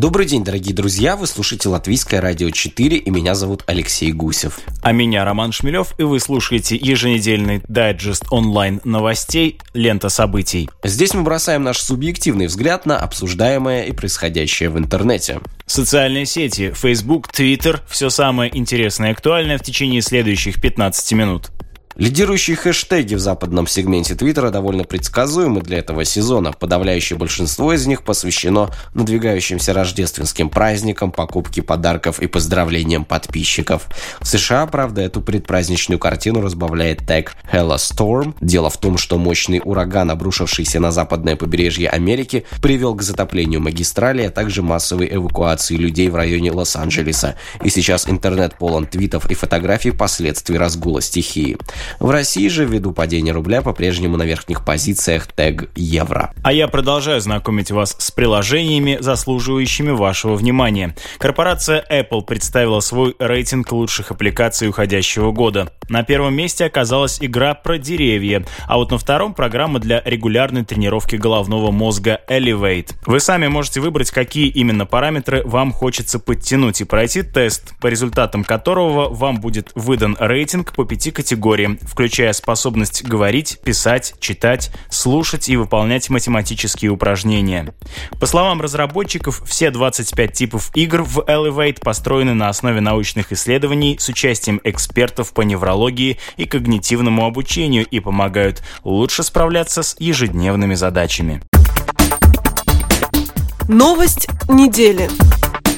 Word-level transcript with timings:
Добрый 0.00 0.24
день, 0.24 0.42
дорогие 0.42 0.74
друзья! 0.74 1.14
Вы 1.14 1.26
слушаете 1.26 1.68
Латвийское 1.68 2.22
радио 2.22 2.48
4, 2.48 2.96
и 2.96 3.10
меня 3.10 3.34
зовут 3.34 3.64
Алексей 3.66 4.12
Гусев. 4.12 4.58
А 4.80 4.92
меня 4.92 5.26
Роман 5.26 5.52
Шмелев, 5.52 5.92
и 5.98 6.04
вы 6.04 6.20
слушаете 6.20 6.74
еженедельный 6.74 7.60
дайджест 7.68 8.24
онлайн 8.30 8.80
новостей 8.84 9.58
«Лента 9.74 10.08
событий». 10.08 10.70
Здесь 10.82 11.12
мы 11.12 11.20
бросаем 11.20 11.64
наш 11.64 11.80
субъективный 11.80 12.46
взгляд 12.46 12.86
на 12.86 12.96
обсуждаемое 12.96 13.84
и 13.84 13.92
происходящее 13.92 14.70
в 14.70 14.78
интернете. 14.78 15.40
Социальные 15.66 16.24
сети, 16.24 16.72
Facebook, 16.74 17.28
Twitter– 17.30 17.80
все 17.86 18.08
самое 18.08 18.50
интересное 18.56 19.10
и 19.10 19.12
актуальное 19.12 19.58
в 19.58 19.62
течение 19.62 20.00
следующих 20.00 20.62
15 20.62 21.12
минут. 21.12 21.50
Лидирующие 22.00 22.56
хэштеги 22.56 23.14
в 23.14 23.18
западном 23.18 23.66
сегменте 23.66 24.14
Твиттера 24.14 24.48
довольно 24.48 24.84
предсказуемы 24.84 25.60
для 25.60 25.80
этого 25.80 26.06
сезона. 26.06 26.50
Подавляющее 26.50 27.18
большинство 27.18 27.74
из 27.74 27.86
них 27.86 28.04
посвящено 28.04 28.70
надвигающимся 28.94 29.74
рождественским 29.74 30.48
праздникам, 30.48 31.12
покупке 31.12 31.60
подарков 31.60 32.20
и 32.20 32.26
поздравлениям 32.26 33.04
подписчиков. 33.04 33.86
В 34.18 34.26
США, 34.26 34.66
правда, 34.66 35.02
эту 35.02 35.20
предпраздничную 35.20 35.98
картину 35.98 36.40
разбавляет 36.40 37.06
тег 37.06 37.34
Hella 37.52 37.76
Storm. 37.76 38.34
Дело 38.40 38.70
в 38.70 38.78
том, 38.78 38.96
что 38.96 39.18
мощный 39.18 39.60
ураган, 39.62 40.10
обрушившийся 40.10 40.80
на 40.80 40.92
западное 40.92 41.36
побережье 41.36 41.90
Америки, 41.90 42.46
привел 42.62 42.94
к 42.94 43.02
затоплению 43.02 43.60
магистрали, 43.60 44.22
а 44.22 44.30
также 44.30 44.62
массовой 44.62 45.14
эвакуации 45.14 45.76
людей 45.76 46.08
в 46.08 46.16
районе 46.16 46.50
Лос-Анджелеса. 46.50 47.36
И 47.62 47.68
сейчас 47.68 48.08
интернет 48.08 48.56
полон 48.56 48.86
твитов 48.86 49.30
и 49.30 49.34
фотографий 49.34 49.90
последствий 49.90 50.56
разгула 50.56 51.02
стихии. 51.02 51.58
В 51.98 52.10
России 52.10 52.48
же, 52.48 52.64
ввиду 52.64 52.92
падения 52.92 53.32
рубля, 53.32 53.62
по-прежнему 53.62 54.16
на 54.16 54.22
верхних 54.22 54.64
позициях 54.64 55.26
тег 55.26 55.70
евро. 55.74 56.32
А 56.42 56.52
я 56.52 56.68
продолжаю 56.68 57.20
знакомить 57.20 57.70
вас 57.70 57.96
с 57.98 58.10
приложениями, 58.10 58.98
заслуживающими 59.00 59.90
вашего 59.90 60.34
внимания. 60.34 60.94
Корпорация 61.18 61.84
Apple 61.90 62.22
представила 62.22 62.80
свой 62.80 63.14
рейтинг 63.18 63.72
лучших 63.72 64.10
аппликаций 64.10 64.68
уходящего 64.68 65.32
года. 65.32 65.72
На 65.88 66.04
первом 66.04 66.34
месте 66.34 66.64
оказалась 66.64 67.18
игра 67.20 67.54
про 67.54 67.78
деревья, 67.78 68.44
а 68.66 68.76
вот 68.76 68.92
на 68.92 68.98
втором 68.98 69.34
программа 69.34 69.80
для 69.80 70.02
регулярной 70.04 70.64
тренировки 70.64 71.16
головного 71.16 71.70
мозга 71.70 72.20
Elevate. 72.28 72.94
Вы 73.06 73.18
сами 73.18 73.48
можете 73.48 73.80
выбрать, 73.80 74.10
какие 74.10 74.48
именно 74.48 74.86
параметры 74.86 75.42
вам 75.44 75.72
хочется 75.72 76.18
подтянуть 76.18 76.80
и 76.80 76.84
пройти 76.84 77.22
тест, 77.22 77.74
по 77.80 77.88
результатам 77.88 78.44
которого 78.44 79.08
вам 79.12 79.40
будет 79.40 79.72
выдан 79.74 80.16
рейтинг 80.20 80.72
по 80.72 80.84
пяти 80.84 81.10
категориям 81.10 81.69
включая 81.78 82.32
способность 82.32 83.04
говорить, 83.04 83.58
писать, 83.64 84.14
читать, 84.20 84.70
слушать 84.88 85.48
и 85.48 85.56
выполнять 85.56 86.10
математические 86.10 86.90
упражнения. 86.90 87.74
По 88.18 88.26
словам 88.26 88.60
разработчиков, 88.60 89.42
все 89.46 89.70
25 89.70 90.32
типов 90.32 90.70
игр 90.74 91.02
в 91.02 91.20
Elevate 91.20 91.80
построены 91.80 92.34
на 92.34 92.48
основе 92.48 92.80
научных 92.80 93.32
исследований 93.32 93.96
с 93.98 94.08
участием 94.08 94.60
экспертов 94.64 95.32
по 95.32 95.42
неврологии 95.42 96.18
и 96.36 96.46
когнитивному 96.46 97.26
обучению 97.26 97.86
и 97.86 98.00
помогают 98.00 98.62
лучше 98.84 99.22
справляться 99.22 99.82
с 99.82 99.96
ежедневными 99.98 100.74
задачами. 100.74 101.42
Новость 103.68 104.26
недели. 104.48 105.08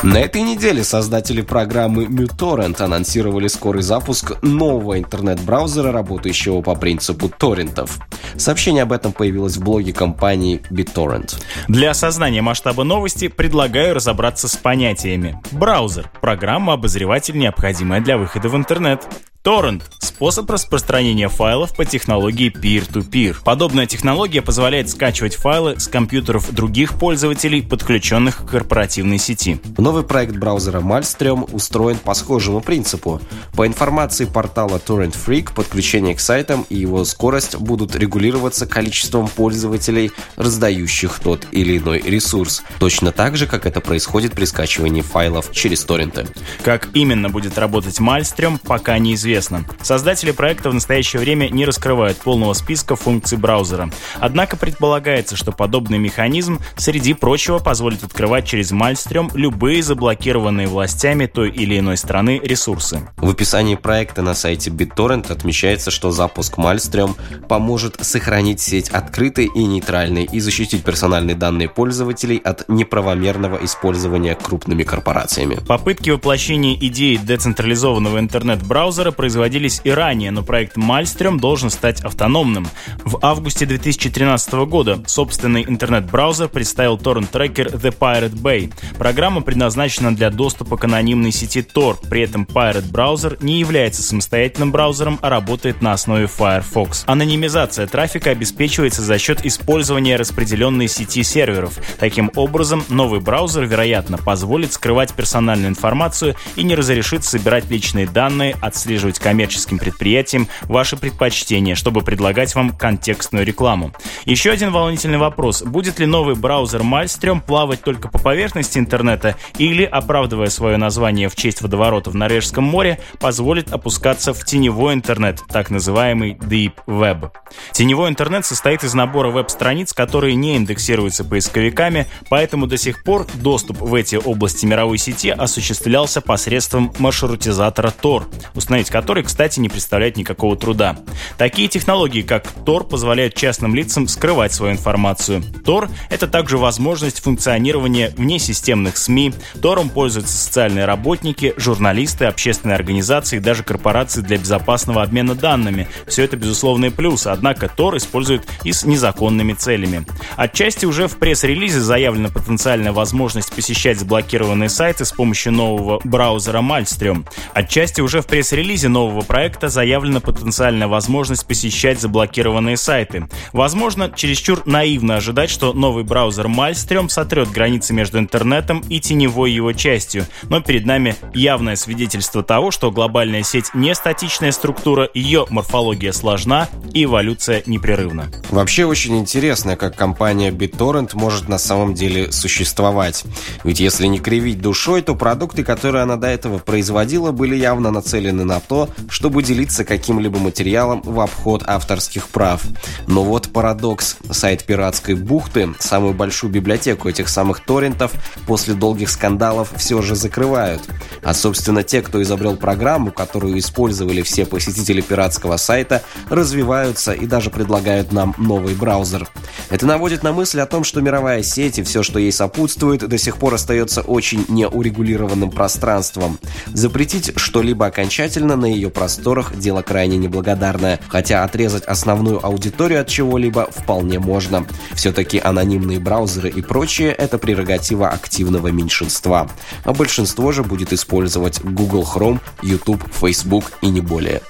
На 0.03 0.19
этой 0.19 0.43
неделе 0.43 0.83
создатели 0.83 1.43
программы 1.43 2.07
MuTorrent 2.07 2.83
анонсировали 2.83 3.47
скорый 3.47 3.83
запуск 3.83 4.43
нового 4.43 4.99
интернет-браузера, 4.99 5.93
работающего 5.93 6.61
по 6.61 6.75
принципу 6.75 7.29
торрентов. 7.29 8.01
Сообщение 8.37 8.83
об 8.83 8.91
этом 8.91 9.13
появилось 9.13 9.59
в 9.59 9.63
блоге 9.63 9.93
компании 9.93 10.61
BitTorrent. 10.71 11.41
Для 11.69 11.91
осознания 11.91 12.43
масштаба 12.43 12.83
новости 12.83 13.29
предлагаю 13.29 13.95
разобраться 13.95 14.49
с 14.49 14.57
понятиями. 14.57 15.41
Браузер– 15.53 16.11
программа-обозреватель, 16.21 17.39
необходимая 17.39 18.01
для 18.01 18.19
выхода 18.19 18.49
в 18.49 18.57
интернет. 18.57 19.07
Торрент– 19.43 19.83
способ 19.99 20.49
распространения 20.49 21.29
файлов 21.29 21.75
по 21.75 21.85
технологии 21.85 22.49
peer-to-peer. 22.49 23.39
Подобная 23.43 23.87
технология 23.87 24.41
позволяет 24.41 24.89
скачивать 24.89 25.35
файлы 25.35 25.81
с 25.81 25.89
компьютеров 25.89 26.55
других 26.55 26.97
пользователей, 26.97 27.61
подключенных 27.61 28.45
к 28.45 28.51
корпоративной 28.51 29.19
сети. 29.19 29.61
Новый 29.79 30.05
проект 30.05 30.37
браузера 30.37 30.81
Maelstrom 30.81 31.53
устроен 31.53 31.99
по 31.99 32.15
схожему 32.15 32.61
принципу. 32.61 33.21
По 33.57 33.67
информации 33.67 34.27
портала 34.27 34.77
Torrent 34.77 35.17
Freak, 35.27 35.55
подключение 35.55 36.15
к 36.15 36.21
сайтам 36.21 36.65
и 36.69 36.77
его 36.77 37.05
скорость 37.05 37.57
будут 37.57 37.97
регулироваться 37.97 38.67
количеством 38.67 39.27
пользователей, 39.27 40.13
раздающих 40.37 41.19
тот 41.19 41.49
или 41.51 41.79
иной 41.79 42.01
ресурс. 42.01 42.63
Точно 42.79 43.11
так 43.11 43.37
же, 43.37 43.49
как 43.49 43.67
это 43.67 43.81
происходит 43.81 44.35
при 44.35 44.45
скачивании 44.45 45.03
файлов 45.03 45.51
через 45.51 45.83
торренты. 45.83 46.29
Как 46.63 46.91
именно 46.95 47.29
будет 47.29 47.59
работать 47.59 47.99
Maelstrom, 47.99 48.61
пока 48.63 48.99
неизвестно 48.99 49.32
известно. 49.33 49.65
Создатели 49.83 50.31
проекта 50.31 50.71
в 50.71 50.75
настоящее 50.75 51.21
время 51.21 51.49
не 51.49 51.65
раскрывают 51.65 52.19
полного 52.19 52.53
списка 52.53 52.97
функций 52.97 53.39
браузера. 53.39 53.91
Однако 54.21 54.57
предполагается, 54.57 55.37
что 55.37 55.53
подобный 55.53 55.99
механизм, 55.99 56.61
среди 56.77 57.15
прочего, 57.15 57.59
позволит 57.59 58.05
открывать 58.05 58.47
через 58.47 58.73
Maelstrom 58.73 59.31
любые 59.35 59.83
заблокированные 59.83 60.67
властями 60.67 61.27
той 61.27 61.51
или 61.51 61.79
иной 61.79 61.97
страны 61.97 62.41
ресурсы. 62.43 63.09
В 63.17 63.31
описании 63.31 63.75
проекта 63.75 64.23
на 64.23 64.35
сайте 64.35 64.71
BitTorrent 64.71 65.33
отмечается, 65.33 65.91
что 65.91 66.11
запуск 66.11 66.59
Maelstrom 66.59 67.17
поможет 67.49 67.97
сохранить 68.05 68.61
сеть 68.61 68.91
открытой 68.91 69.47
и 69.47 69.65
нейтральной 69.65 70.25
и 70.25 70.41
защитить 70.41 70.85
персональные 70.85 71.37
данные 71.37 71.69
пользователей 71.69 72.37
от 72.37 72.69
неправомерного 72.69 73.65
использования 73.65 74.35
крупными 74.35 74.83
корпорациями. 74.83 75.59
Попытки 75.67 76.11
воплощения 76.11 76.75
идеи 76.75 77.17
децентрализованного 77.17 78.19
интернет-браузера 78.19 79.11
производились 79.23 79.81
и 79.85 79.91
ранее, 79.93 80.33
но 80.33 80.43
проект 80.43 80.77
Maelstrom 80.77 81.39
должен 81.39 81.71
стать 81.71 82.01
автономным. 82.01 82.67
В 83.05 83.21
августе 83.23 83.67
2013 83.67 84.53
года 84.67 85.01
собственный 85.07 85.63
интернет-браузер 85.63 86.49
представил 86.49 86.99
торрент-трекер 86.99 87.69
The 87.69 87.97
Pirate 87.97 88.35
Bay. 88.35 88.73
Программа 88.99 89.43
предназначена 89.43 90.13
для 90.13 90.31
доступа 90.31 90.77
к 90.77 90.83
анонимной 90.83 91.31
сети 91.31 91.61
Tor, 91.61 91.99
при 92.11 92.23
этом 92.23 92.49
Pirate 92.53 92.91
браузер 92.91 93.37
не 93.41 93.61
является 93.61 94.03
самостоятельным 94.03 94.73
браузером, 94.73 95.21
а 95.23 95.29
работает 95.29 95.83
на 95.83 95.93
основе 95.93 96.27
Firefox. 96.27 97.05
Анонимизация 97.07 97.87
трафика 97.87 98.31
обеспечивается 98.31 99.03
за 99.03 99.19
счет 99.19 99.47
использования 99.47 100.17
распределенной 100.17 100.89
сети 100.89 101.23
серверов. 101.23 101.79
Таким 102.01 102.33
образом, 102.35 102.85
новый 102.89 103.21
браузер, 103.21 103.67
вероятно, 103.67 104.19
позволит 104.19 104.73
скрывать 104.73 105.15
персональную 105.15 105.69
информацию 105.69 106.35
и 106.57 106.65
не 106.65 106.75
разрешит 106.75 107.23
собирать 107.23 107.71
личные 107.71 108.09
данные, 108.09 108.57
отслеживать 108.61 109.12
диктовать 109.13 109.19
коммерческим 109.19 109.79
предприятиям 109.79 110.49
ваши 110.63 110.97
предпочтения, 110.97 111.75
чтобы 111.75 112.03
предлагать 112.03 112.55
вам 112.55 112.77
контекстную 112.77 113.45
рекламу. 113.45 113.93
Еще 114.25 114.51
один 114.51 114.71
волнительный 114.71 115.19
вопрос. 115.19 115.63
Будет 115.63 115.99
ли 115.99 116.07
новый 116.07 116.35
браузер 116.35 116.83
Maelstrom 116.83 117.41
плавать 117.41 117.83
только 117.83 118.09
по 118.09 118.19
поверхности 118.19 118.79
интернета 118.79 119.37
или, 119.59 119.85
оправдывая 119.85 120.49
свое 120.49 120.77
название 120.77 121.29
в 121.29 121.35
честь 121.35 121.63
водоворота 121.63 122.11
в 122.11 122.15
Норвежском 122.15 122.65
море, 122.65 122.99
позволит 123.21 123.73
опускаться 123.73 124.33
в 124.33 124.45
теневой 124.45 124.95
интернет, 124.95 125.41
так 125.49 125.71
называемый 125.71 126.35
Deep 126.35 126.75
Web? 126.87 127.31
Теневой 127.73 128.11
интернет 128.11 128.45
состоит 128.45 128.85
из 128.85 128.95
набора 128.95 129.31
веб-страниц, 129.31 129.93
которые 129.93 130.35
не 130.35 130.57
индексируются 130.57 131.25
поисковиками, 131.25 132.07
поэтому 132.29 132.67
до 132.67 132.77
сих 132.77 133.03
пор 133.05 133.27
доступ 133.35 133.81
в 133.81 133.95
эти 133.95 134.17
области 134.17 134.67
мировой 134.67 134.99
сети 134.99 135.31
осуществлялся 135.31 136.21
посредством 136.21 136.93
маршрутизатора 136.99 137.93
Tor, 138.03 138.25
установить 138.55 138.91
который, 139.03 139.25
кстати, 139.25 139.59
не 139.59 139.69
представляет 139.69 140.17
никакого 140.17 140.57
труда. 140.57 140.97
Такие 141.37 141.67
технологии, 141.67 142.23
как 142.23 142.47
Tor, 142.65 142.85
позволяют 142.85 143.35
частным 143.35 143.75
лицам 143.75 144.07
скрывать 144.07 144.53
свою 144.53 144.75
информацию. 144.75 145.43
Tor— 145.65 145.91
это 146.09 146.29
также 146.29 146.57
возможность 146.57 147.19
функционирования 147.19 148.11
внесистемных 148.17 148.97
СМИ. 148.97 149.35
Тором 149.61 149.89
пользуются 149.89 150.37
социальные 150.37 150.85
работники, 150.85 151.53
журналисты, 151.57 152.27
общественные 152.27 152.77
организации 152.77 153.39
и 153.39 153.41
даже 153.41 153.65
корпорации 153.65 154.21
для 154.21 154.39
безопасного 154.39 155.03
обмена 155.03 155.35
данными. 155.35 155.89
Все 156.07 156.23
это 156.23 156.37
безусловные 156.37 156.93
плюсы, 156.93 157.27
однако 157.27 157.67
Tor 157.67 157.97
используют 157.97 158.47
и 158.63 158.73
с 158.73 158.85
незаконными 158.85 159.55
целями. 159.55 160.07
Отчасти 160.37 160.87
уже 160.87 161.09
в 161.09 161.17
пресс-релизе 161.17 161.81
заявлена 161.81 162.29
потенциальная 162.29 162.93
возможность 162.93 163.53
посещать 163.53 163.99
заблокированные 163.99 164.69
сайты 164.69 165.05
с 165.05 165.11
помощью 165.11 165.55
нового 165.55 166.01
браузера 166.05 166.61
Maelstrom. 166.61 167.27
Отчасти 167.53 168.01
уже 168.01 168.23
в 168.23 168.29
пресс-релизе 168.29 168.92
нового 168.93 169.23
проекта 169.23 169.69
заявлена 169.69 170.21
потенциальная 170.21 170.87
возможность 170.87 171.47
посещать 171.47 172.01
заблокированные 172.01 172.77
сайты. 172.77 173.29
Возможно, 173.53 174.13
чересчур 174.15 174.63
наивно 174.67 175.17
ожидать, 175.17 175.51
что 175.51 175.73
новый 175.73 176.05
браузер 176.05 176.47
Maelstrom 176.47 177.09
сотрет 177.09 177.51
границы 177.51 177.93
между 177.95 178.19
интернетом 178.19 178.85
и 178.89 179.01
теневой 179.01 179.53
его 179.53 179.73
частью, 179.73 180.27
но 180.45 180.61
перед 180.61 180.87
нами 180.87 181.17
явное 181.35 181.77
свидетельство 181.77 182.43
того, 182.43 182.71
что 182.71 182.91
глобальная 182.91 183.43
сеть 183.43 183.75
не 183.75 183.95
статичная 183.95 184.53
структура, 184.53 185.09
ее 185.15 185.47
морфология 185.51 186.13
сложна 186.13 186.69
и 186.93 187.05
эволюция 187.05 187.63
непрерывна. 187.67 188.31
Вообще 188.51 188.85
очень 188.85 189.19
интересно, 189.19 189.77
как 189.77 189.97
компания 189.97 190.51
BitTorrent 190.51 191.11
может 191.15 191.49
на 191.49 191.59
самом 191.59 191.95
деле 191.95 192.31
существовать. 192.33 193.25
Ведь 193.65 193.81
если 193.81 194.07
не 194.07 194.19
кривить 194.19 194.61
душой, 194.61 195.03
то 195.03 195.15
продукты, 195.15 195.65
которые 195.65 196.03
она 196.03 196.17
до 196.17 196.27
этого 196.29 196.59
производила, 196.59 197.33
были 197.33 197.57
явно 197.57 197.91
нацелены 197.91 198.45
на 198.45 198.61
то, 198.61 198.82
чтобы 199.09 199.43
делиться 199.43 199.85
каким-либо 199.85 200.39
материалом 200.39 201.03
в 201.03 201.21
обход 201.21 201.63
авторских 201.67 202.29
прав. 202.29 202.63
Но 203.07 203.25
вот 203.25 203.53
парадокс. 203.53 204.17
Сайт 204.31 204.65
пиратской 204.65 205.15
бухты, 205.15 205.75
самую 205.79 206.15
большую 206.15 206.51
библиотеку 206.51 207.09
этих 207.09 207.29
самых 207.29 207.61
торрентов, 207.61 208.13
после 208.47 208.75
долгих 208.75 209.11
скандалов 209.11 209.73
все 209.77 210.03
же 210.03 210.15
закрывают. 210.15 210.83
А 211.23 211.35
собственно 211.35 211.83
те, 211.83 212.03
кто 212.03 212.23
изобрел 212.23 212.57
программу, 212.57 213.13
которую 213.13 213.59
использовали 213.59 214.23
все 214.23 214.47
посетители 214.47 215.01
пиратского 215.01 215.57
сайта, 215.57 216.03
развиваются 216.29 217.13
и 217.13 217.27
даже 217.27 217.51
предлагают 217.51 218.13
нам 218.13 218.35
новый 218.39 218.75
браузер. 218.75 219.29
Это 219.71 219.87
наводит 219.87 220.23
на 220.23 220.33
мысль 220.33 220.61
о 220.61 220.67
том, 220.67 220.85
что 220.85 221.01
мировая 221.01 221.43
сеть 221.43 221.79
и 221.79 221.83
все, 221.83 222.03
что 222.03 222.19
ей 222.19 222.33
сопутствует, 222.33 223.07
до 223.09 223.19
сих 223.19 223.37
пор 223.37 223.55
остается 223.55 224.03
очень 224.03 224.45
неурегулированным 224.49 225.51
пространством. 225.51 226.39
Запретить 226.73 227.33
что-либо 227.37 227.87
окончательно 227.87 228.57
на 228.63 228.67
ее 228.67 228.91
просторах– 228.91 229.55
дело 229.57 229.83
крайне 229.83 230.17
неблагодарное, 230.17 231.01
хотя 231.09 231.45
отрезать 231.45 231.85
основную 231.85 232.45
аудиторию 232.45 233.01
от 233.01 233.09
чего-либо 233.09 233.69
вполне 233.71 234.19
можно. 234.19 234.67
Все-таки 234.95 235.39
анонимные 235.39 235.99
браузеры 235.99 236.49
и 236.49 236.63
прочее– 236.63 237.13
это 237.19 237.39
прерогатива 237.39 238.09
активного 238.09 238.69
меньшинства. 238.69 239.51
А 239.85 239.93
большинство 239.93 240.53
же 240.53 240.63
будет 240.63 240.93
использовать 240.93 241.61
Google 241.63 242.05
Chrome, 242.05 242.41
YouTube, 242.63 243.03
Facebook 243.13 243.65
и 243.83 243.89
не 243.89 244.01
более. 244.01 244.41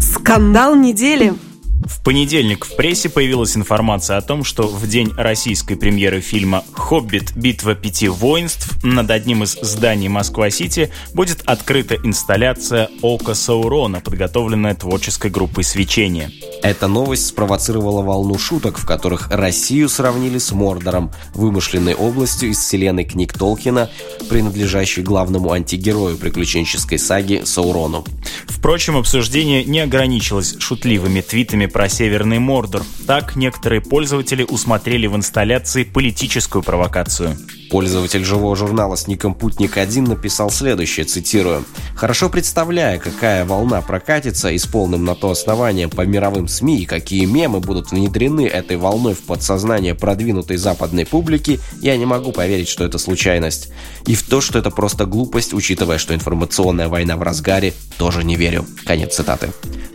Скандал 0.00 0.74
недели. 0.74 1.34
В 1.86 2.02
понедельник 2.02 2.64
в 2.64 2.74
прессе 2.74 3.08
появилась 3.08 3.56
информация 3.56 4.16
о 4.16 4.20
том, 4.20 4.42
что 4.42 4.66
в 4.66 4.88
день 4.88 5.12
российской 5.16 5.76
премьеры 5.76 6.20
фильма 6.20 6.64
«Хоббит. 6.72 7.36
Битва 7.36 7.76
пяти 7.76 8.08
воинств» 8.08 8.82
над 8.82 9.08
одним 9.08 9.44
из 9.44 9.52
зданий 9.52 10.08
Москва-Сити 10.08 10.90
будет 11.14 11.42
открыта 11.46 11.94
инсталляция 11.94 12.88
«Око 13.02 13.34
Саурона», 13.34 14.00
подготовленная 14.00 14.74
творческой 14.74 15.30
группой 15.30 15.62
«Свечение». 15.62 16.32
Эта 16.60 16.88
новость 16.88 17.26
спровоцировала 17.26 18.02
волну 18.02 18.36
шуток, 18.36 18.78
в 18.78 18.86
которых 18.86 19.30
Россию 19.30 19.88
сравнили 19.88 20.38
с 20.38 20.50
Мордором, 20.50 21.12
вымышленной 21.34 21.94
областью 21.94 22.48
из 22.48 22.58
вселенной 22.58 23.04
книг 23.04 23.32
Толкина, 23.32 23.90
принадлежащей 24.28 25.04
главному 25.04 25.52
антигерою 25.52 26.16
приключенческой 26.16 26.98
саги 26.98 27.42
Саурону. 27.44 28.04
Впрочем, 28.48 28.96
обсуждение 28.96 29.64
не 29.64 29.78
ограничилось 29.78 30.56
шутливыми 30.58 31.20
твитами 31.20 31.66
про 31.76 31.90
Северный 31.90 32.38
Мордор. 32.38 32.84
Так 33.06 33.36
некоторые 33.36 33.82
пользователи 33.82 34.46
усмотрели 34.48 35.06
в 35.06 35.14
инсталляции 35.14 35.84
политическую 35.84 36.62
провокацию. 36.62 37.36
Пользователь 37.70 38.24
живого 38.24 38.56
журнала 38.56 38.96
с 38.96 39.08
ником 39.08 39.34
«Путник-1» 39.34 40.08
написал 40.08 40.48
следующее, 40.48 41.04
цитирую. 41.04 41.66
«Хорошо 41.96 42.28
представляя, 42.28 42.98
какая 42.98 43.46
волна 43.46 43.80
прокатится 43.80 44.50
и 44.50 44.58
с 44.58 44.66
полным 44.66 45.04
на 45.06 45.14
то 45.14 45.30
основанием 45.30 45.88
по 45.88 46.02
мировым 46.02 46.46
СМИ 46.46 46.82
и 46.82 46.84
какие 46.84 47.24
мемы 47.24 47.60
будут 47.60 47.90
внедрены 47.90 48.46
этой 48.46 48.76
волной 48.76 49.14
в 49.14 49.20
подсознание 49.20 49.94
продвинутой 49.94 50.58
западной 50.58 51.06
публики, 51.06 51.58
я 51.80 51.96
не 51.96 52.04
могу 52.04 52.32
поверить, 52.32 52.68
что 52.68 52.84
это 52.84 52.98
случайность. 52.98 53.70
И 54.06 54.14
в 54.14 54.22
то, 54.22 54.42
что 54.42 54.58
это 54.58 54.70
просто 54.70 55.06
глупость, 55.06 55.54
учитывая, 55.54 55.96
что 55.96 56.14
информационная 56.14 56.88
война 56.88 57.16
в 57.16 57.22
разгаре, 57.22 57.72
тоже 57.96 58.24
не 58.24 58.36
верю». 58.36 58.66
Конец 58.84 59.16
цитаты. 59.16 59.50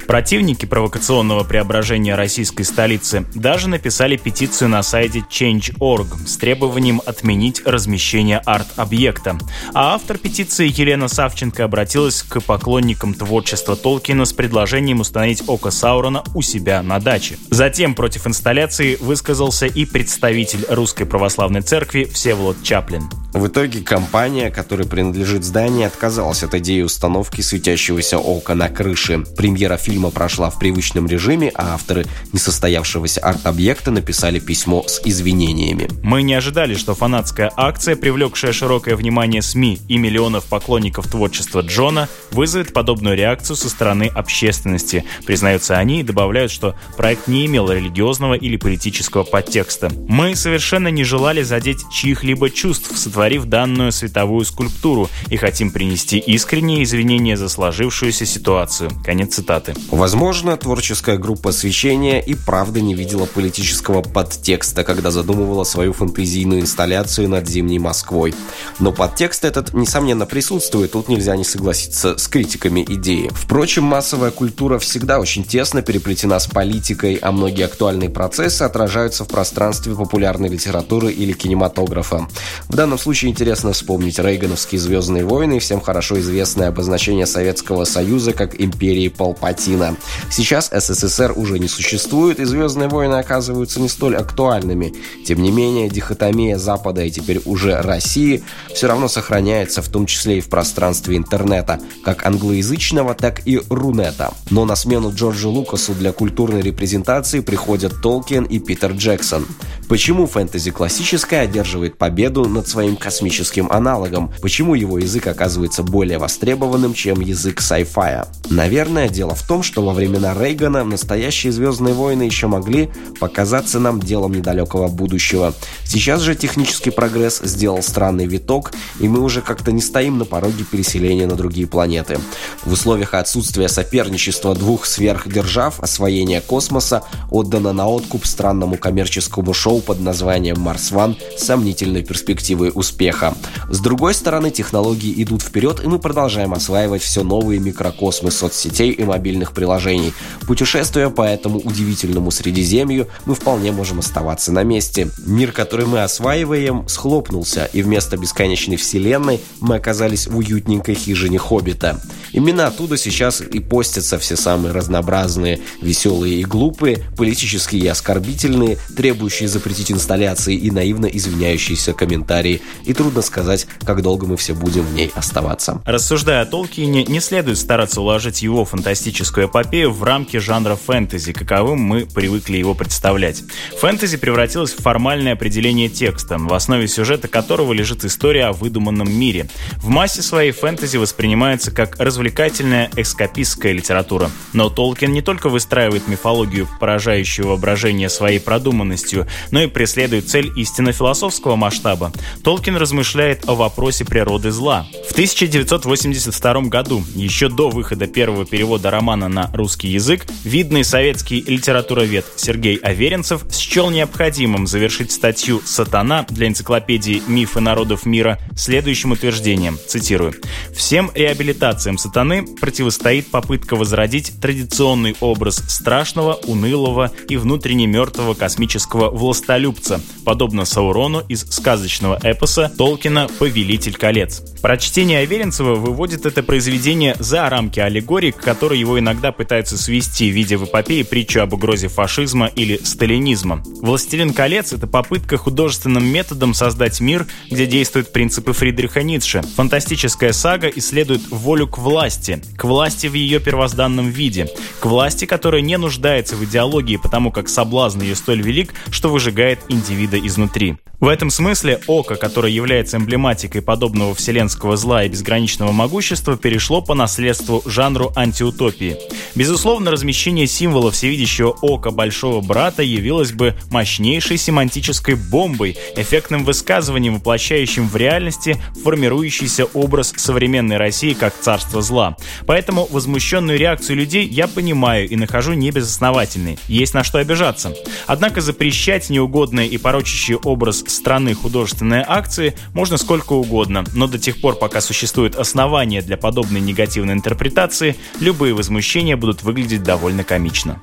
Противники 0.07 0.65
провокационного 0.65 1.45
преображения 1.45 2.15
российской 2.15 2.63
столицы 2.63 3.25
даже 3.33 3.69
написали 3.69 4.18
петицию 4.18 4.68
на 4.69 4.83
сайте 4.83 5.19
Change.org 5.19 6.27
с 6.27 6.36
требованием 6.36 7.01
отменить 7.06 7.62
размещение 7.65 8.39
арт-объекта. 8.39 9.38
А 9.74 9.94
автор 9.95 10.18
петиции 10.18 10.68
Елена 10.68 11.07
Савченко 11.07 11.63
обратилась 11.63 11.90
к 11.91 12.39
поклонникам 12.39 13.13
творчества 13.13 13.75
Толкина 13.75 14.23
с 14.23 14.31
предложением 14.31 15.01
установить 15.01 15.43
око 15.47 15.71
Саурона 15.71 16.23
у 16.33 16.41
себя 16.41 16.81
на 16.81 16.99
даче. 16.99 17.38
Затем 17.49 17.95
против 17.95 18.27
инсталляции 18.27 18.95
высказался 18.95 19.65
и 19.65 19.83
представитель 19.83 20.65
Русской 20.69 21.03
Православной 21.03 21.61
Церкви 21.61 22.05
Всеволод 22.05 22.63
Чаплин. 22.63 23.09
В 23.33 23.47
итоге 23.47 23.81
компания, 23.81 24.49
которой 24.49 24.88
принадлежит 24.88 25.45
здание, 25.45 25.88
отказалась 25.88 26.43
от 26.43 26.53
идеи 26.55 26.81
установки 26.81 27.41
светящегося 27.41 28.19
ока 28.19 28.55
на 28.55 28.67
крыше. 28.69 29.23
Премьера 29.38 29.77
фильма 29.77 30.11
прошла 30.11 30.49
в 30.49 30.59
привычном 30.59 31.07
режиме, 31.07 31.49
а 31.55 31.73
авторы 31.73 32.05
несостоявшегося 32.33 33.21
арт-объекта 33.21 33.91
написали 33.91 34.39
письмо 34.39 34.83
с 34.85 35.01
извинениями. 35.05 35.89
Мы 36.03 36.23
не 36.23 36.33
ожидали, 36.33 36.75
что 36.75 36.93
фанатская 36.93 37.51
акция, 37.55 37.95
привлекшая 37.95 38.51
широкое 38.51 38.95
внимание 38.95 39.41
СМИ 39.41 39.79
и 39.88 39.97
миллионов 39.97 40.45
поклонников 40.45 41.07
творчества 41.07 41.63
Джона, 41.81 42.07
вызовет 42.29 42.73
подобную 42.73 43.17
реакцию 43.17 43.55
со 43.55 43.67
стороны 43.67 44.03
общественности. 44.03 45.03
Признаются 45.25 45.77
они 45.79 46.01
и 46.01 46.03
добавляют, 46.03 46.51
что 46.51 46.75
проект 46.95 47.27
не 47.27 47.47
имел 47.47 47.71
религиозного 47.71 48.35
или 48.35 48.55
политического 48.55 49.23
подтекста. 49.23 49.91
Мы 50.07 50.35
совершенно 50.35 50.89
не 50.89 51.03
желали 51.03 51.41
задеть 51.41 51.79
чьих-либо 51.91 52.51
чувств, 52.51 52.95
сотворив 52.95 53.45
данную 53.45 53.91
световую 53.91 54.45
скульптуру, 54.45 55.09
и 55.29 55.37
хотим 55.37 55.71
принести 55.71 56.19
искренние 56.19 56.83
извинения 56.83 57.35
за 57.35 57.49
сложившуюся 57.49 58.27
ситуацию. 58.27 58.91
Конец 59.03 59.33
цитаты. 59.35 59.73
Возможно, 59.89 60.55
творческая 60.57 61.17
группа 61.17 61.51
«Свечение» 61.51 62.23
и 62.23 62.35
правда 62.35 62.79
не 62.79 62.93
видела 62.93 63.25
политического 63.25 64.03
подтекста, 64.03 64.83
когда 64.83 65.09
задумывала 65.09 65.63
свою 65.63 65.93
фантазийную 65.93 66.61
инсталляцию 66.61 67.27
над 67.27 67.49
зимней 67.49 67.79
Москвой. 67.79 68.35
Но 68.77 68.91
подтекст 68.91 69.45
этот, 69.45 69.73
несомненно, 69.73 70.27
присутствует, 70.27 70.91
тут 70.91 71.09
нельзя 71.09 71.35
не 71.35 71.43
согласиться 71.43 71.70
с 71.73 72.27
критиками 72.27 72.85
идеи. 72.88 73.29
Впрочем, 73.33 73.83
массовая 73.83 74.31
культура 74.31 74.79
всегда 74.79 75.19
очень 75.19 75.44
тесно 75.44 75.81
переплетена 75.81 76.39
с 76.39 76.47
политикой, 76.47 77.15
а 77.15 77.31
многие 77.31 77.65
актуальные 77.65 78.09
процессы 78.09 78.63
отражаются 78.63 79.25
в 79.25 79.27
пространстве 79.27 79.95
популярной 79.95 80.50
литературы 80.50 81.12
или 81.12 81.34
кинематографа. 81.34 82.27
В 82.67 82.75
данном 82.75 82.98
случае 82.98 83.31
интересно 83.31 83.74
вспомнить 83.74 84.19
рейгановские 84.19 84.79
«Звездные 84.79 85.25
войны» 85.25 85.57
и 85.57 85.60
всем 85.60 85.81
хорошо 85.81 86.19
известное 86.19 86.69
обозначение 86.69 87.25
Советского 87.25 87.86
Союза 87.86 88.34
как 88.34 88.60
империи 88.60 89.07
Палпатина. 89.07 89.95
Сейчас 90.29 90.69
СССР 90.72 91.34
уже 91.36 91.60
не 91.60 91.67
существует, 91.67 92.39
и 92.39 92.45
«Звездные 92.45 92.89
войны» 92.89 93.15
оказываются 93.15 93.79
не 93.79 93.89
столь 93.89 94.17
актуальными. 94.17 94.93
Тем 95.25 95.41
не 95.41 95.51
менее, 95.51 95.89
дихотомия 95.89 96.57
Запада 96.57 97.03
и 97.03 97.12
теперь 97.12 97.41
уже 97.45 97.81
России 97.81 98.43
все 98.74 98.88
равно 98.88 99.07
сохраняется, 99.07 99.81
в 99.81 99.89
том 99.89 100.05
числе 100.05 100.38
и 100.38 100.41
в 100.41 100.50
пространстве 100.50 101.17
интернета, 101.62 101.80
как 102.03 102.25
англоязычного, 102.25 103.13
так 103.13 103.48
и 103.48 103.62
рунета. 103.70 104.34
Но 104.50 104.65
на 104.65 104.75
смену 104.75 105.13
Джорджу 105.13 105.50
Лукасу 105.50 105.94
для 105.94 106.12
культурной 106.12 106.62
репрезентации 106.62 107.41
приходят 107.41 108.01
Толкин 108.01 108.44
и 108.44 108.60
Питер 108.60 108.91
Джексон. 108.91 109.46
Почему 109.91 110.25
фэнтези 110.25 110.71
классическое 110.71 111.41
одерживает 111.41 111.98
победу 111.98 112.48
над 112.48 112.65
своим 112.65 112.95
космическим 112.95 113.69
аналогом? 113.69 114.31
Почему 114.41 114.74
его 114.74 114.98
язык 114.98 115.27
оказывается 115.27 115.83
более 115.83 116.17
востребованным, 116.17 116.93
чем 116.93 117.19
язык 117.19 117.60
sci-fi? 117.60 118.25
Наверное, 118.50 119.10
дело 119.10 119.36
в 119.36 119.45
том, 119.45 119.63
что 119.63 119.81
во 119.81 119.91
времена 119.91 120.33
Рейгана 120.33 120.86
настоящие 120.86 121.51
«Звездные 121.51 121.93
войны» 121.93 122.24
еще 122.24 122.48
могли 122.48 122.89
показаться 123.19 123.81
нам 123.81 124.00
делом 124.00 124.33
недалекого 124.33 124.88
будущего. 124.88 125.53
Сейчас 125.83 126.21
же 126.21 126.36
технический 126.36 126.91
прогресс 126.91 127.41
сделал 127.43 127.83
странный 127.83 128.27
виток, 128.27 128.71
и 129.01 129.10
мы 129.10 129.19
уже 129.19 129.41
как-то 129.41 129.74
не 129.74 129.81
стоим 129.81 130.19
на 130.19 130.24
пороге 130.24 130.63
переселения 130.63 131.27
на 131.27 131.36
другие 131.36 131.67
планеты. 131.67 132.17
В 132.63 132.71
условиях 132.71 133.13
отсутствия 133.13 133.67
соперничества 133.67 134.55
двух 134.55 134.86
сверхдержав 134.86 135.81
освоение 135.81 136.39
космоса 136.39 137.03
отдано 137.29 137.74
на 137.74 137.89
откуп 137.89 138.25
странному 138.25 138.77
коммерческому 138.77 139.53
шоу 139.53 139.80
под 139.81 140.00
названием 140.00 140.59
«Марс 140.59 140.91
Ван» 140.91 141.17
с 141.38 141.43
сомнительной 141.43 142.03
перспективой 142.03 142.71
успеха. 142.73 143.35
С 143.69 143.79
другой 143.79 144.13
стороны, 144.13 144.51
технологии 144.51 145.21
идут 145.23 145.41
вперед, 145.41 145.83
и 145.83 145.88
мы 145.88 146.00
продолжаем 146.00 146.53
осваивать 146.53 147.01
все 147.01 147.23
новые 147.23 147.59
микрокосмы 147.59 148.31
соцсетей 148.31 148.91
и 148.91 149.03
мобильных 149.03 149.53
приложений. 149.53 150.13
Путешествуя 150.47 151.09
по 151.09 151.23
этому 151.23 151.59
удивительному 151.59 152.31
Средиземью, 152.31 153.07
мы 153.25 153.35
вполне 153.35 153.71
можем 153.71 154.00
оставаться 154.00 154.51
на 154.51 154.63
месте. 154.63 155.09
Мир, 155.25 155.51
который 155.51 155.85
мы 155.85 156.03
осваиваем, 156.03 156.88
схлопнулся, 156.88 157.69
и 157.73 157.81
вместо 157.81 158.17
бесконечной 158.17 158.77
вселенной 158.77 159.39
мы 159.59 159.75
оказались 159.75 160.27
в 160.27 160.38
уютненькой 160.38 160.95
хижине 160.95 161.38
Хоббита. 161.38 162.00
Именно 162.31 162.67
оттуда 162.67 162.97
сейчас 162.97 163.41
и 163.41 163.59
постятся 163.59 164.17
все 164.17 164.35
самые 164.35 164.73
разнообразные, 164.73 165.59
веселые 165.81 166.39
и 166.39 166.45
глупые, 166.45 167.03
политические 167.17 167.81
и 167.83 167.88
оскорбительные, 167.88 168.77
требующие 168.95 169.50
запретить 169.62 169.91
инсталляции 169.91 170.56
и 170.56 170.72
наивно 170.72 171.06
извиняющиеся 171.06 171.94
комментарии. 171.94 172.62
И 172.84 172.94
трудно 172.94 173.22
сказать, 173.22 173.68
как 173.86 174.01
долго 174.01 174.25
мы 174.25 174.36
все 174.36 174.53
будем 174.53 174.82
в 174.82 174.94
ней 174.96 175.12
оставаться. 175.13 175.82
Рассуждая 175.86 176.41
о 176.41 176.46
Толкине, 176.46 177.03
не 177.03 177.20
следует 177.20 177.60
стараться 177.60 178.01
уложить 178.01 178.41
его 178.41 178.65
фантастическую 178.65 179.48
эпопею 179.48 179.91
в 179.91 180.03
рамки 180.03 180.38
жанра 180.38 180.75
фэнтези, 180.75 181.32
каковым 181.32 181.80
мы 181.80 182.08
привыкли 182.08 182.58
его 182.58 182.74
представлять. 182.74 183.44
Фэнтези 183.80 184.18
превратилось 184.18 184.74
в 184.74 184.82
формальное 184.82 185.34
определение 185.34 185.89
текста, 185.89 186.39
в 186.39 186.53
основе 186.53 186.88
сюжета 186.88 187.27
которого 187.27 187.72
лежит 187.72 188.03
история 188.03 188.46
о 188.46 188.53
выдуманном 188.53 189.12
мире. 189.13 189.48
В 189.77 189.89
массе 189.89 190.24
своей 190.24 190.51
фэнтези 190.51 190.98
воспринимается 190.98 191.70
как 191.70 192.00
развлекательная 192.00 192.89
эскапистская 192.96 193.74
литература. 193.74 194.32
Но 194.53 194.70
Толкин 194.70 195.13
не 195.13 195.22
только 195.22 195.50
выстраивает 195.50 196.08
мифологию, 196.08 196.68
поражающую 196.80 197.48
воображение 197.48 198.10
своей 198.10 198.39
продуманностью, 198.39 199.27
но 199.51 199.62
и 199.62 199.67
преследует 199.67 200.29
цель 200.29 200.51
истинно 200.55 200.91
философского 200.91 201.55
масштаба. 201.55 202.12
Толкин 202.43 202.75
размышляет 202.77 203.48
о 203.48 203.55
вопросе 203.55 204.05
природы 204.05 204.51
зла. 204.51 204.88
В 205.12 205.13
1982 205.13 206.62
году, 206.70 207.03
еще 207.15 207.50
до 207.50 207.70
выхода 207.70 208.08
первого 208.08 208.46
перевода 208.46 208.89
романа 208.89 209.27
на 209.27 209.51
русский 209.53 209.89
язык, 209.89 210.25
видный 210.46 210.86
советский 210.86 211.41
литературовед 211.41 212.25
Сергей 212.38 212.77
Аверинцев 212.77 213.44
счел 213.51 213.89
необходимым 213.89 214.68
завершить 214.68 215.12
статью 215.12 215.62
«Сатана» 215.65 216.25
для 216.30 216.48
энциклопедии 216.48 217.22
«Мифы 217.27 217.60
народов 217.60 218.06
мира» 218.06 218.39
следующим 218.56 219.12
утверждением, 219.12 219.77
цитирую, 219.86 220.34
«Всем 220.74 221.12
реабилитациям 221.13 221.98
сатаны 221.98 222.46
противостоит 222.62 223.30
попытка 223.32 223.75
возродить 223.75 224.39
традиционный 224.39 225.18
образ 225.20 225.58
страшного, 225.68 226.36
унылого 226.46 227.12
и 227.27 227.36
внутренне 227.36 227.86
мертвого 227.86 228.34
космического 228.34 229.10
властолюбца, 229.10 230.00
подобно 230.24 230.63
Саурону 230.63 231.22
из 231.27 231.41
сказочного 231.51 232.18
эпоса 232.24 232.72
Толкина. 232.77 233.27
«Повелитель 233.39 233.96
колец». 233.96 234.41
Прочтение 234.62 235.01
Аверинцева 235.15 235.75
выводит 235.75 236.25
это 236.25 236.44
произведение 236.44 237.15
за 237.20 237.50
рамки 237.50 237.80
аллегорий, 237.80 238.32
к 238.32 238.38
которой 238.38 238.80
его 238.80 239.00
иногда 239.00 239.32
пытаются 239.32 239.77
свести, 239.77 240.30
видя 240.30 240.58
в 240.58 240.65
эпопее 240.65 241.06
притчу 241.06 241.41
об 241.41 241.53
угрозе 241.53 241.88
фашизма 241.88 242.48
или 242.48 242.77
сталинизма. 242.84 243.63
«Властелин 243.82 244.34
колец»— 244.34 244.74
это 244.74 244.88
попытка 244.88 245.38
художественным 245.38 246.06
методом 246.06 246.53
создать 246.53 247.00
мир, 247.01 247.25
где 247.50 247.65
действуют 247.65 248.12
принципы 248.12 248.53
Фридриха 248.53 249.03
Ницше. 249.03 249.41
Фантастическая 249.56 250.34
сага 250.34 250.68
исследует 250.68 251.30
волю 251.30 251.68
к 251.68 251.77
власти, 251.77 252.41
к 252.58 252.63
власти 252.63 253.08
в 253.08 253.13
ее 253.13 253.39
первозданном 253.39 254.10
виде, 254.10 254.50
к 254.80 254.86
власти, 254.86 255.25
которая 255.25 255.62
не 255.62 255.77
нуждается 255.77 256.36
в 256.36 256.44
идеологии, 256.44 256.98
потому 256.98 257.32
как 257.32 257.50
соблазн 257.50 258.01
ее 258.01 258.15
столь 258.15 258.41
велик, 258.41 258.74
что 258.91 259.10
выжигает 259.10 259.60
индивида 259.70 260.20
изнутри. 260.20 260.75
В 261.00 261.08
этом 261.08 261.32
смысле 261.32 261.80
око, 261.88 262.15
которое 262.15 262.53
является 262.53 262.98
эмблематикой 262.98 263.63
подобного 263.63 264.13
вселенского 264.13 264.77
зла 264.77 264.90
и 265.00 265.10
безграничного 265.10 265.71
могущества, 265.71 266.38
перешло 266.38 266.81
по 266.81 266.93
наследству 266.93 267.63
жанру 267.65 268.12
антиутопии. 268.15 268.98
Безусловно, 269.33 269.91
размещение 269.91 270.48
символа 270.48 270.91
всевидящего 270.91 271.55
ока 271.62 271.91
Большого 271.91 272.41
Брата 272.41 272.83
явилось 272.83 273.31
бы 273.31 273.55
мощнейшей 273.69 274.38
семантической 274.38 275.15
бомбой, 275.15 275.77
эффектным 275.95 276.43
высказыванием, 276.43 277.15
воплощающим 277.15 277.88
в 277.88 277.95
реальности 277.95 278.62
формирующийся 278.83 279.65
образ 279.65 280.13
современной 280.17 280.77
России 280.77 281.13
как 281.13 281.33
царство 281.39 281.81
зла. 281.81 282.17
Поэтому 282.45 282.88
возмущенную 282.91 283.57
реакцию 283.57 283.98
людей 283.98 284.27
я 284.27 284.48
понимаю 284.48 285.07
и 285.07 285.15
нахожу 285.15 285.53
небезосновательной. 285.53 286.60
Есть 286.67 286.93
на 286.93 287.03
что 287.03 287.19
обижаться. 287.19 287.74
Однако 288.07 288.41
запрещать 288.41 289.10
неугодный 289.10 289.67
и 289.67 289.77
порочащий 289.77 290.36
образ 290.36 290.83
страны 290.88 291.33
художественные 291.33 292.05
акции 292.07 292.55
можно 292.74 292.98
сколько 292.98 293.33
угодно, 293.33 293.86
но 293.93 294.07
до 294.07 294.19
тех 294.19 294.41
пор, 294.41 294.55
пока 294.55 294.80
существуют 294.81 295.35
основания 295.35 296.01
для 296.01 296.17
подобной 296.17 296.59
негативной 296.59 297.13
интерпретации, 297.13 297.95
любые 298.19 298.53
возмущения 298.53 299.15
будут 299.15 299.43
выглядеть 299.43 299.83
довольно 299.83 300.23
комично. 300.23 300.81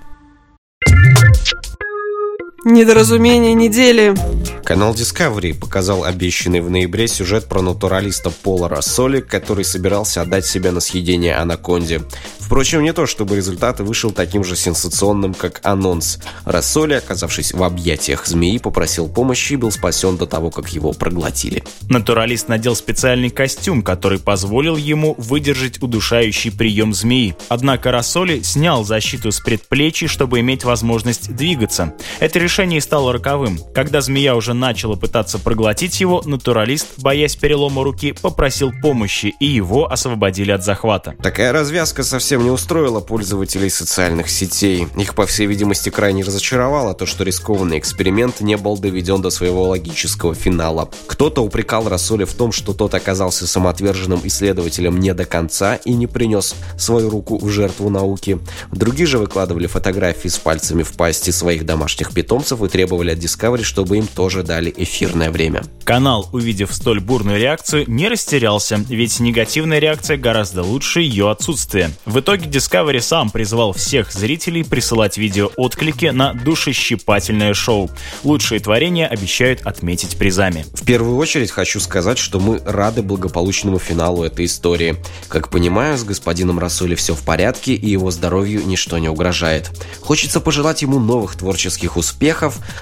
Недоразумение 2.71 3.55
недели. 3.55 4.15
Канал 4.63 4.93
Discovery 4.93 5.55
показал 5.55 6.05
обещанный 6.05 6.61
в 6.61 6.69
ноябре 6.69 7.09
сюжет 7.09 7.47
про 7.47 7.63
натуралиста 7.63 8.29
Пола 8.29 8.69
Рассоли, 8.69 9.23
который 9.23 9.65
собирался 9.65 10.21
отдать 10.21 10.45
себя 10.45 10.71
на 10.71 10.81
съедение 10.81 11.35
анаконде. 11.37 12.03
Впрочем, 12.39 12.83
не 12.83 12.93
то 12.93 13.07
чтобы 13.07 13.37
результат 13.37 13.81
вышел 13.81 14.11
таким 14.11 14.45
же 14.45 14.57
сенсационным, 14.57 15.33
как 15.33 15.61
анонс. 15.65 16.19
Рассоли, 16.45 16.95
оказавшись 16.95 17.53
в 17.53 17.63
объятиях 17.63 18.27
змеи, 18.27 18.59
попросил 18.59 19.09
помощи 19.09 19.55
и 19.55 19.57
был 19.57 19.71
спасен 19.71 20.19
до 20.19 20.27
того, 20.27 20.51
как 20.51 20.69
его 20.69 20.93
проглотили. 20.93 21.65
Натуралист 21.89 22.49
надел 22.49 22.75
специальный 22.75 23.31
костюм, 23.31 23.83
который 23.83 24.19
позволил 24.19 24.77
ему 24.77 25.15
выдержать 25.19 25.83
удушающий 25.83 26.51
прием 26.51 26.93
змеи. 26.93 27.37
Однако 27.49 27.91
Рассоли 27.91 28.43
снял 28.43 28.85
защиту 28.85 29.31
с 29.31 29.41
предплечий, 29.41 30.07
чтобы 30.07 30.41
иметь 30.41 30.65
возможность 30.65 31.35
двигаться. 31.35 31.95
Это 32.19 32.39
решение 32.39 32.58
стало 32.81 33.13
роковым. 33.13 33.61
Когда 33.73 34.01
змея 34.01 34.35
уже 34.35 34.53
начала 34.53 34.97
пытаться 34.97 35.39
проглотить 35.39 36.01
его, 36.01 36.23
натуралист, 36.25 36.99
боясь 36.99 37.37
перелома 37.37 37.85
руки, 37.85 38.13
попросил 38.13 38.73
помощи, 38.83 39.33
и 39.39 39.47
его 39.47 39.89
освободили 39.89 40.51
от 40.51 40.65
захвата. 40.65 41.15
Такая 41.23 41.53
развязка 41.53 42.03
совсем 42.03 42.43
не 42.43 42.51
устроила 42.51 42.99
пользователей 42.99 43.71
социальных 43.71 44.29
сетей. 44.29 44.89
Их, 44.97 45.15
по 45.15 45.25
всей 45.25 45.47
видимости, 45.47 45.89
крайне 45.89 46.25
разочаровало 46.25 46.95
то, 46.95 47.07
что 47.07 47.23
рискованный 47.23 47.79
эксперимент 47.79 48.41
не 48.41 48.57
был 48.57 48.77
доведен 48.77 49.23
до 49.23 49.31
своего 49.31 49.69
логического 49.69 50.35
финала. 50.35 50.91
Кто-то 51.07 51.43
упрекал 51.43 51.89
Рассоли 51.89 52.25
в 52.25 52.33
том, 52.33 52.51
что 52.51 52.73
тот 52.73 52.93
оказался 52.95 53.47
самоотверженным 53.47 54.21
исследователем 54.25 54.99
не 54.99 55.15
до 55.15 55.27
конца 55.27 55.77
и 55.77 55.93
не 55.93 56.09
принес 56.09 56.57
свою 56.77 57.09
руку 57.09 57.39
в 57.39 57.49
жертву 57.51 57.89
науки. 57.89 58.41
Другие 58.73 59.07
же 59.07 59.19
выкладывали 59.19 59.69
фотографии 59.69 60.29
с 60.29 60.39
пальцами 60.39 60.83
в 60.83 60.95
пасти 60.95 61.31
своих 61.31 61.65
домашних 61.65 62.13
питомцев 62.13 62.38
и 62.39 62.69
требовали 62.69 63.11
от 63.11 63.19
Discovery, 63.19 63.63
чтобы 63.63 63.99
им 63.99 64.07
тоже 64.07 64.43
дали 64.43 64.73
эфирное 64.77 65.31
время. 65.31 65.63
Канал, 65.85 66.29
увидев 66.33 66.73
столь 66.73 67.01
бурную 67.01 67.39
реакцию, 67.39 67.85
не 67.89 68.09
растерялся, 68.09 68.77
ведь 68.89 69.21
негативная 69.21 69.79
реакция 69.79 70.17
гораздо 70.17 70.63
лучше 70.63 71.01
ее 71.01 71.31
отсутствия. 71.31 71.91
В 72.05 72.21
итоге 72.21 72.47
Discovery 72.47 73.01
сам 73.01 73.31
призвал 73.31 73.73
всех 73.73 74.13
зрителей 74.13 74.65
присылать 74.65 75.19
видео-отклики 75.19 76.07
на 76.07 76.35
душещипательное 76.35 77.55
шоу. 77.55 77.91
Лучшие 78.23 78.61
творения 78.61 79.07
обещают 79.07 79.63
отметить 79.63 80.17
призами. 80.17 80.67
В 80.75 80.85
первую 80.85 81.17
очередь 81.17 81.51
хочу 81.51 81.81
сказать, 81.81 82.19
что 82.19 82.39
мы 82.41 82.61
рады 82.65 83.03
благополучному 83.03 83.79
финалу 83.79 84.25
этой 84.25 84.45
истории. 84.45 84.97
Как 85.29 85.49
понимаю, 85.49 85.97
с 85.99 86.05
господином 86.05 86.59
Расули 86.59 86.95
все 86.95 87.15
в 87.15 87.23
порядке 87.23 87.75
и 87.75 87.89
его 87.89 88.11
здоровью 88.11 88.63
ничто 88.67 88.99
не 88.99 89.09
угрожает. 89.09 89.71
Хочется 90.01 90.41
пожелать 90.41 90.83
ему 90.83 90.99
новых 90.99 91.37
творческих 91.37 91.97
успехов, 91.97 92.28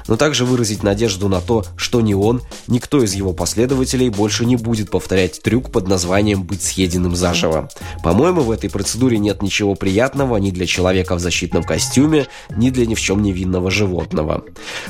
но 0.09 0.17
также 0.17 0.45
выразить 0.45 0.83
надежду 0.83 1.29
на 1.29 1.41
то, 1.41 1.65
что 1.77 2.01
ни 2.01 2.15
он, 2.15 2.43
никто 2.67 3.03
из 3.03 3.15
его 3.15 3.33
последователей 3.33 4.09
больше 4.09 4.45
не 4.45 4.57
будет 4.57 4.91
повторять 4.91 5.43
трюк 5.43 5.71
под 5.71 5.89
названием 5.89 6.43
«быть 6.43 6.63
съеденным 6.63 7.15
заживо». 7.15 7.69
По-моему, 8.03 8.43
в 8.43 8.51
этой 8.51 8.71
процедуре 8.71 9.19
нет 9.19 9.43
ничего 9.43 9.75
приятного 9.75 10.37
ни 10.37 10.51
для 10.51 10.67
человека 10.67 11.15
в 11.17 11.21
защитном 11.21 11.65
костюме, 11.65 12.27
ни 12.57 12.71
для 12.71 12.87
ни 12.87 12.95
в 12.95 13.01
чем 13.01 13.23
невинного 13.23 13.71
животного. 13.71 14.45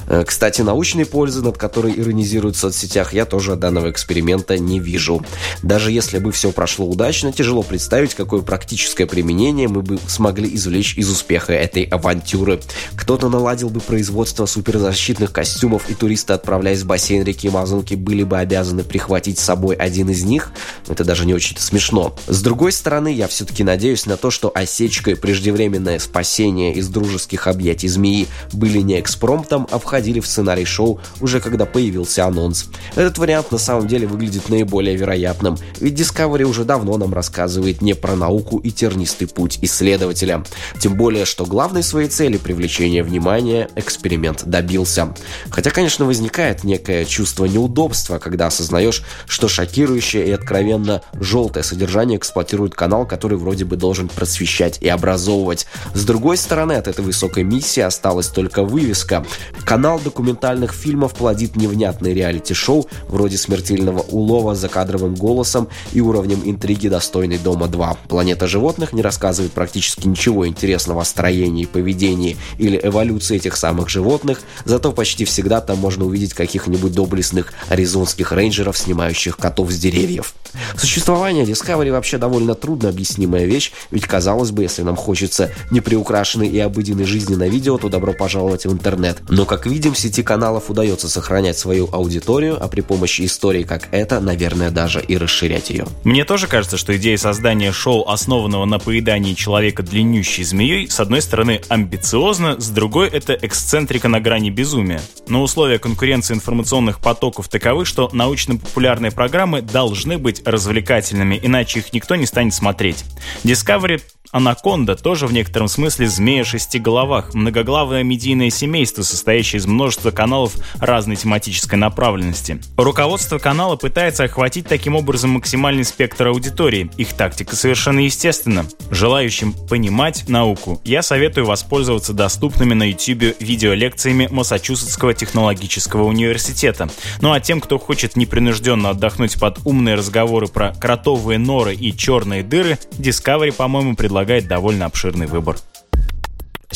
Э, 0.07 0.25
кстати, 0.27 0.63
научной 0.63 1.07
пользы, 1.07 1.43
над 1.43 1.59
которой 1.59 1.93
иронизируют 1.99 2.57
в 2.57 2.59
соцсетях, 2.59 3.13
я 3.13 3.25
тоже 3.25 3.53
от 3.53 3.61
данного 3.61 3.91
эксперимента 3.91 4.59
не 4.59 4.79
вижу. 4.81 5.25
Даже 5.63 5.91
если 5.91 6.19
бы 6.19 6.33
все 6.33 6.53
прошло 6.53 6.87
удачно, 6.87 7.33
тяжело 7.33 7.63
представить, 7.63 8.15
какое 8.15 8.43
практическое 8.43 9.07
применение 9.07 9.69
мы 9.69 9.83
бы 9.83 9.99
смогли 10.07 10.55
извлечь 10.55 10.97
из 10.97 11.11
успеха 11.11 11.53
этой 11.53 11.83
авантюры. 11.83 12.61
Кто-то 12.97 13.29
наладил 13.29 13.71
бы 13.71 13.81
производство 13.81 14.46
суперзащитных 14.47 15.33
костюмов, 15.33 15.89
и 15.89 15.95
туристы, 15.95 16.33
отправляясь 16.33 16.83
в 16.83 16.87
бассейн 16.87 17.25
реки 17.25 17.49
Амазонки, 17.49 17.95
были 17.95 18.23
бы 18.23 18.39
обязаны 18.39 18.85
прихватить 18.85 19.39
с 19.39 19.45
собой 19.45 19.77
один 19.77 20.11
из 20.11 20.25
них, 20.25 20.53
это 20.89 21.05
даже 21.05 21.27
не 21.27 21.35
очень 21.35 21.57
смешно. 21.59 22.15
С 22.27 22.43
другой 22.43 22.73
стороны, 22.73 23.13
я 23.13 23.29
все-таки 23.29 23.65
надеюсь 23.65 24.07
на 24.07 24.17
то, 24.17 24.31
что 24.31 24.51
осечка 24.55 25.13
и 25.13 25.15
преждевременное 25.15 25.99
спасение 25.99 26.75
из 26.75 26.89
дружеских 26.89 27.47
объятий 27.47 27.89
змеи 27.89 28.27
были 28.53 28.81
не 28.81 29.01
экспромтом, 29.01 29.67
а 29.71 29.79
входили 29.79 30.21
в 30.21 30.27
сценарий 30.27 30.65
шоу 30.65 31.01
уже 31.21 31.41
когда 31.41 31.67
появился 31.67 32.27
анонс. 32.27 32.67
Этот 32.95 33.19
вариант 33.19 33.53
на 33.53 33.59
самом 33.59 33.89
деле 33.89 34.07
выглядит 34.07 34.49
наиболее 34.49 34.97
вероятным, 34.97 35.57
ведь 35.81 35.99
Discovery 35.99 36.45
уже 36.45 36.65
давно 36.65 36.97
нам 36.97 37.15
рассказывает 37.15 37.83
не 37.83 37.95
про 37.95 38.17
науку 38.17 38.59
и 38.59 38.71
тернистый 38.71 39.29
путь 39.29 39.59
исследователя. 39.63 40.45
Тем 40.79 40.97
более, 40.97 41.25
что 41.25 41.47
главной 41.47 41.83
своей 41.83 42.09
цели 42.09 42.37
привлечения 42.37 43.03
внимания 43.03 43.69
эксперимент 43.77 44.36
добился. 44.45 45.15
Хотя, 45.51 45.71
конечно, 45.71 46.05
возникает 46.05 46.65
некое 46.65 47.05
чувство 47.05 47.45
неудобства, 47.47 48.19
когда 48.19 48.47
осознаешь, 48.47 49.03
что 49.27 49.49
шокирующее 49.49 50.27
и 50.27 50.31
откровенно 50.33 51.03
желтое 51.15 51.65
содержание 51.65 52.19
эксплуатирует 52.19 52.75
канал, 52.75 53.07
который 53.07 53.39
вроде 53.39 53.65
бы 53.65 53.77
должен 53.77 54.09
просвещать 54.09 54.79
и 54.81 54.89
образовывать. 54.89 55.67
С 55.95 56.05
другой 56.05 56.37
стороны, 56.37 56.73
от 56.73 56.89
этой 56.89 57.05
высокой 57.05 57.45
миссии 57.45 57.81
осталась 57.81 58.29
только 58.29 58.63
вывеска. 58.65 59.25
Канал 59.65 60.01
документальных 60.01 60.73
фильмов 60.73 61.15
плодит 61.15 61.57
невнятные 61.57 62.15
реалити-шоу 62.15 62.89
вроде 63.09 63.37
«Смертельного 63.37 64.01
улова» 64.01 64.55
за 64.55 64.69
кадровым 64.69 65.15
голосом 65.15 65.69
и 65.93 66.01
уровнем 66.01 66.43
интриги 66.45 66.89
достойный 66.89 67.39
«Дома 67.39 67.67
2». 67.67 67.97
«Планета 68.09 68.47
животных» 68.47 68.93
не 68.93 69.03
рассказывает 69.03 69.53
практически 69.53 70.07
ничего 70.07 70.47
интересного 70.47 71.03
о 71.03 71.05
строении, 71.05 71.65
поведении 71.65 72.37
или 72.59 72.81
эволюции 72.83 73.37
этих 73.37 73.57
самых 73.57 73.89
животных, 73.89 74.26
зато 74.65 74.93
почти 74.93 75.25
всегда 75.25 75.61
там 75.61 75.79
можно 75.79 76.05
увидеть 76.05 76.35
каких-нибудь 76.35 76.93
доблестных 76.93 77.53
аризонских 77.69 78.33
рейнджеров, 78.33 78.77
снимающих 78.77 79.37
котов 79.37 79.71
с 79.71 79.79
деревьев. 79.79 80.35
Существование 80.77 81.45
Discovery 81.45 81.91
вообще 81.91 82.19
довольно 82.19 82.55
трудно 82.55 82.89
объяснимая 82.89 83.45
вещь, 83.45 83.73
ведь 83.91 84.07
казалось 84.07 84.51
бы, 84.51 84.63
если 84.63 84.83
нам 84.83 84.97
хочется 84.97 85.51
неприукрашенной 85.71 86.49
и 86.49 86.59
обыденной 86.59 87.05
жизни 87.05 87.35
на 87.35 87.49
видео, 87.49 87.79
то 87.79 87.89
добро 87.89 88.13
пожаловать 88.13 88.67
в 88.67 88.73
интернет. 88.73 89.19
Но, 89.29 89.45
как 89.45 89.67
видим, 89.67 89.95
сети 89.95 90.23
каналов 90.23 90.71
удается 90.71 91.09
сохранять 91.09 91.59
свою 91.59 91.89
аудиторию, 91.93 92.57
а 92.63 92.69
при 92.69 92.81
помощи 92.81 93.25
истории 93.25 93.63
как 93.63 93.89
это, 93.91 94.21
наверное, 94.21 94.71
даже 94.71 95.01
и 95.01 95.17
расширять 95.17 95.71
ее. 95.71 95.87
Мне 96.05 96.25
тоже 96.25 96.47
кажется, 96.47 96.77
что 96.77 96.97
идея 96.97 97.17
создания 97.17 97.73
шоу, 97.73 98.09
основанного 98.09 98.65
на 98.65 98.79
поедании 98.79 99.35
человека 99.35 99.83
длиннющей 99.83 100.45
змеей, 100.45 100.89
с 100.89 101.01
одной 101.01 101.23
стороны 101.23 101.61
амбициозна, 101.69 102.61
с 102.61 102.69
другой 102.69 103.09
это 103.09 103.35
эксцентрика 103.35 104.09
на 104.17 104.21
грани 104.21 104.51
безумия. 104.51 105.03
Но 105.29 105.43
условия 105.43 105.79
конкуренции 105.79 106.33
информационных 106.33 107.01
потоков 107.01 107.49
таковы, 107.49 107.85
что 107.85 108.09
научно-популярные 108.15 109.13
программы 109.13 109.61
должны 109.61 110.17
быть 110.17 110.41
развлекательными, 110.47 111.39
иначе 111.43 111.81
их 111.81 111.93
никто 111.93 112.17
не 112.17 112.25
станет 112.25 112.55
смотреть. 112.55 113.05
Discovery 113.45 114.01
Анаконда 114.33 114.97
тоже 114.97 115.27
в 115.27 115.33
некотором 115.33 115.69
смысле 115.69 116.09
змея 116.09 116.45
шести 116.45 116.79
головах, 116.79 117.33
многоглавое 117.35 118.03
медийное 118.03 118.51
семейство, 118.51 119.03
состоящее 119.03 119.61
из 119.61 119.67
множества 119.67 120.11
каналов 120.11 120.55
разной 120.81 121.17
тематической 121.17 121.79
направленности. 121.79 122.61
Руководство 122.77 123.39
канала 123.39 123.77
пытается 123.77 124.25
охватить 124.25 124.67
таким 124.67 124.97
образом 124.97 125.31
максимальный 125.31 125.85
спектр 125.85 126.29
аудитории. 126.29 126.91
Их 126.97 127.13
тактика 127.15 127.57
совершенно 127.57 128.01
естественна. 128.01 128.67
Желающим 128.91 129.53
понимать 129.53 130.29
науку, 130.29 130.81
я 130.85 131.03
советую 131.03 131.47
воспользоваться 131.47 132.13
доступными 132.13 132.75
на 132.75 132.91
YouTube 132.91 133.41
видеолекциями 133.41 134.29
Массачусетского 134.31 135.15
технологического 135.15 136.05
университета. 136.05 136.89
Ну 137.21 137.33
а 137.33 137.41
тем, 137.41 137.61
кто 137.61 137.79
хочет 137.79 138.17
непринужденно 138.17 138.91
отдохнуть 138.91 139.39
под 139.39 139.61
умные 139.65 139.95
разговоры 139.95 140.49
про 140.49 140.75
кротовые 140.75 141.39
норы 141.39 141.75
и 141.75 141.97
черные 141.97 142.43
дыры, 142.43 142.79
Discovery, 142.99 143.53
по-моему, 143.53 143.95
предлагает 143.97 144.16
предлагает 144.17 144.49
довольно 144.49 144.87
обширный 144.87 145.27
выбор. 145.27 145.57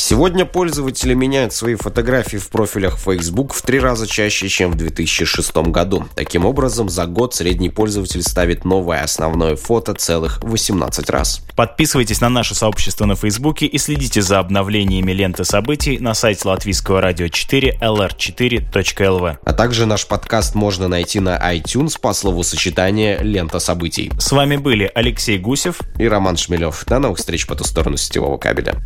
Сегодня 0.03 0.47
пользователи 0.47 1.13
меняют 1.13 1.53
свои 1.53 1.75
фотографии 1.75 2.37
в 2.37 2.49
профилях 2.49 2.97
Facebook 2.97 3.53
в 3.53 3.61
три 3.61 3.79
раза 3.79 4.07
чаще, 4.07 4.49
чем 4.49 4.71
в 4.71 4.75
2006 4.75 5.55
году. 5.67 6.05
Таким 6.15 6.43
образом, 6.43 6.89
за 6.89 7.05
год 7.05 7.35
средний 7.35 7.69
пользователь 7.69 8.23
ставит 8.23 8.65
новое 8.65 9.03
основное 9.03 9.55
фото 9.55 9.93
целых 9.93 10.39
18 10.41 11.07
раз. 11.11 11.45
Подписывайтесь 11.55 12.19
на 12.19 12.29
наше 12.29 12.55
сообщество 12.55 13.05
на 13.05 13.15
Facebook 13.15 13.61
и 13.61 13.77
следите 13.77 14.23
за 14.23 14.39
обновлениями 14.39 15.11
ленты 15.11 15.45
событий 15.45 15.99
на 15.99 16.15
сайте 16.15 16.47
латвийского 16.47 16.99
радио 16.99 17.27
4 17.27 17.77
lr4.lv. 17.79 19.37
А 19.45 19.53
также 19.53 19.85
наш 19.85 20.07
подкаст 20.07 20.55
можно 20.55 20.87
найти 20.87 21.19
на 21.19 21.37
iTunes 21.55 21.99
по 22.01 22.13
словосочетания 22.13 23.21
«Лента 23.21 23.59
событий». 23.59 24.11
С 24.17 24.31
вами 24.31 24.57
были 24.57 24.91
Алексей 24.95 25.37
Гусев 25.37 25.79
и 25.99 26.07
Роман 26.07 26.37
Шмелев. 26.37 26.85
До 26.87 26.97
новых 26.97 27.19
встреч 27.19 27.45
по 27.45 27.53
ту 27.53 27.65
сторону 27.65 27.97
сетевого 27.97 28.39
кабеля. 28.39 28.81